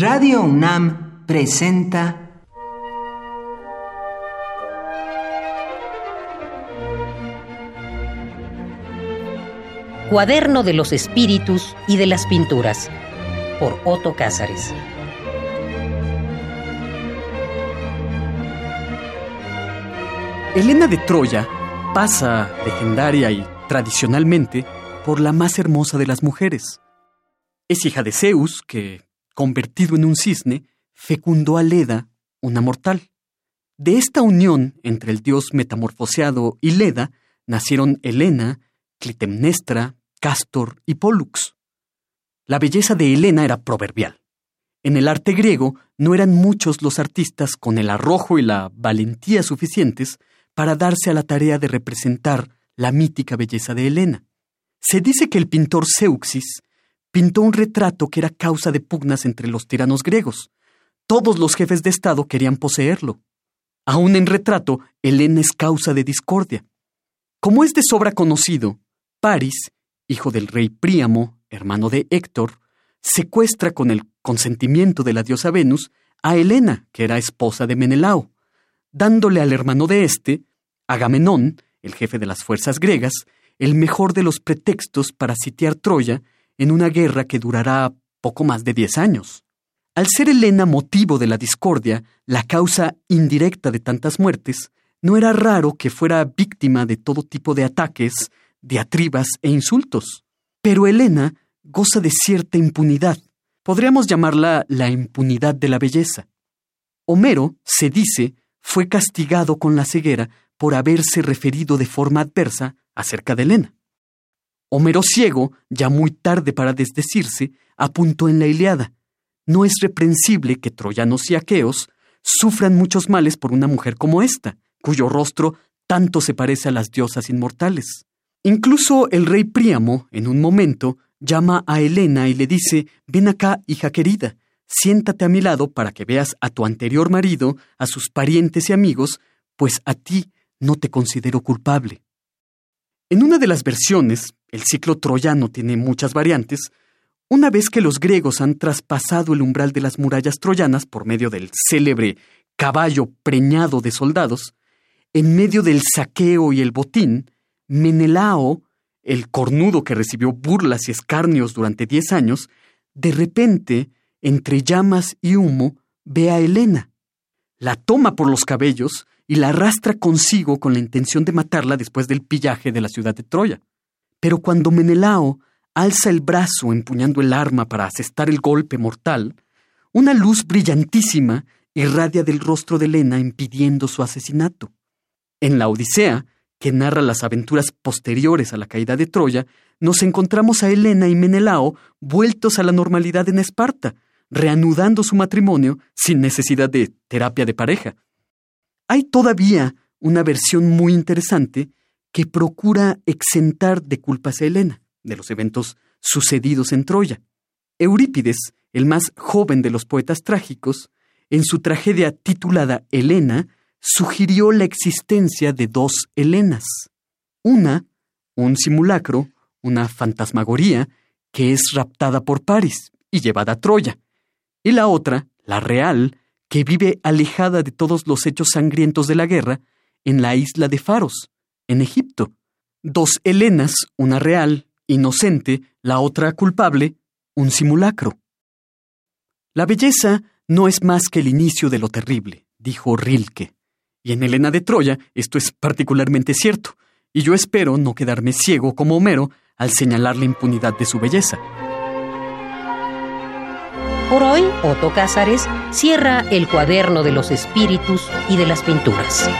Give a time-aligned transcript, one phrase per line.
[0.00, 2.30] Radio UNAM presenta
[10.08, 12.88] Cuaderno de los Espíritus y de las Pinturas
[13.58, 14.72] por Otto Cázares.
[20.54, 21.46] Helena de Troya
[21.92, 24.64] pasa, legendaria y tradicionalmente,
[25.04, 26.80] por la más hermosa de las mujeres.
[27.68, 29.09] Es hija de Zeus, que,
[29.40, 32.10] convertido en un cisne, fecundó a Leda,
[32.42, 33.08] una mortal.
[33.78, 37.10] De esta unión entre el dios metamorfoseado y Leda
[37.46, 38.60] nacieron Helena,
[38.98, 41.54] Clitemnestra, Castor y Pollux.
[42.44, 44.20] La belleza de Helena era proverbial.
[44.82, 49.42] En el arte griego no eran muchos los artistas con el arrojo y la valentía
[49.42, 50.18] suficientes
[50.52, 54.22] para darse a la tarea de representar la mítica belleza de Helena.
[54.80, 56.60] Se dice que el pintor Zeuxis
[57.10, 60.50] pintó un retrato que era causa de pugnas entre los tiranos griegos.
[61.06, 63.20] Todos los jefes de Estado querían poseerlo.
[63.86, 66.64] Aún en retrato, Helena es causa de discordia.
[67.40, 68.78] Como es de sobra conocido,
[69.20, 69.72] Paris,
[70.06, 72.60] hijo del rey Príamo, hermano de Héctor,
[73.02, 75.90] secuestra con el consentimiento de la diosa Venus
[76.22, 78.30] a Helena, que era esposa de Menelao,
[78.92, 80.42] dándole al hermano de éste,
[80.86, 83.12] Agamenón, el jefe de las fuerzas griegas,
[83.58, 86.22] el mejor de los pretextos para sitiar Troya
[86.60, 89.44] en una guerra que durará poco más de diez años.
[89.94, 95.32] Al ser Helena motivo de la discordia, la causa indirecta de tantas muertes, no era
[95.32, 100.22] raro que fuera víctima de todo tipo de ataques, diatribas e insultos.
[100.60, 103.16] Pero Helena goza de cierta impunidad.
[103.62, 106.28] Podríamos llamarla la impunidad de la belleza.
[107.06, 113.34] Homero, se dice, fue castigado con la ceguera por haberse referido de forma adversa acerca
[113.34, 113.74] de Helena.
[114.70, 118.92] Homero ciego, ya muy tarde para desdecirse, apuntó en la Iliada.
[119.46, 121.88] No es reprensible que troyanos y aqueos
[122.22, 125.56] sufran muchos males por una mujer como esta, cuyo rostro
[125.88, 128.06] tanto se parece a las diosas inmortales.
[128.44, 133.60] Incluso el rey Príamo, en un momento, llama a Helena y le dice, ven acá,
[133.66, 134.36] hija querida,
[134.68, 138.72] siéntate a mi lado para que veas a tu anterior marido, a sus parientes y
[138.72, 139.20] amigos,
[139.56, 142.02] pues a ti no te considero culpable.
[143.10, 146.70] En una de las versiones, el ciclo troyano tiene muchas variantes,
[147.28, 151.30] una vez que los griegos han traspasado el umbral de las murallas troyanas por medio
[151.30, 152.16] del célebre
[152.56, 154.54] caballo preñado de soldados,
[155.12, 157.30] en medio del saqueo y el botín,
[157.68, 158.62] Menelao,
[159.02, 162.50] el cornudo que recibió burlas y escarnios durante diez años,
[162.94, 163.90] de repente,
[164.20, 166.90] entre llamas y humo, ve a Helena.
[167.58, 172.08] La toma por los cabellos y la arrastra consigo con la intención de matarla después
[172.08, 173.60] del pillaje de la ciudad de Troya.
[174.20, 175.40] Pero cuando Menelao
[175.74, 179.34] alza el brazo empuñando el arma para asestar el golpe mortal,
[179.92, 184.72] una luz brillantísima irradia del rostro de Helena impidiendo su asesinato.
[185.40, 186.26] En la Odisea,
[186.58, 189.46] que narra las aventuras posteriores a la caída de Troya,
[189.80, 193.94] nos encontramos a Helena y Menelao vueltos a la normalidad en Esparta,
[194.30, 197.96] reanudando su matrimonio sin necesidad de terapia de pareja.
[198.86, 201.70] Hay todavía una versión muy interesante
[202.12, 207.20] que procura exentar de culpas a Helena de los eventos sucedidos en Troya.
[207.78, 210.90] Eurípides, el más joven de los poetas trágicos,
[211.30, 213.48] en su tragedia titulada Helena,
[213.80, 216.64] sugirió la existencia de dos Helenas.
[217.42, 217.84] Una,
[218.34, 219.28] un simulacro,
[219.62, 220.88] una fantasmagoría,
[221.32, 223.98] que es raptada por París y llevada a Troya,
[224.62, 226.16] y la otra, la real,
[226.48, 229.60] que vive alejada de todos los hechos sangrientos de la guerra,
[230.04, 231.30] en la isla de Faros,
[231.70, 232.32] en Egipto.
[232.82, 236.96] Dos Helenas, una real, inocente, la otra culpable,
[237.36, 238.18] un simulacro.
[239.54, 243.52] La belleza no es más que el inicio de lo terrible, dijo Rilke.
[244.02, 246.76] Y en Helena de Troya esto es particularmente cierto,
[247.12, 251.38] y yo espero no quedarme ciego como Homero al señalar la impunidad de su belleza.
[254.08, 259.30] Por hoy, Otto Cázares cierra el cuaderno de los espíritus y de las pinturas.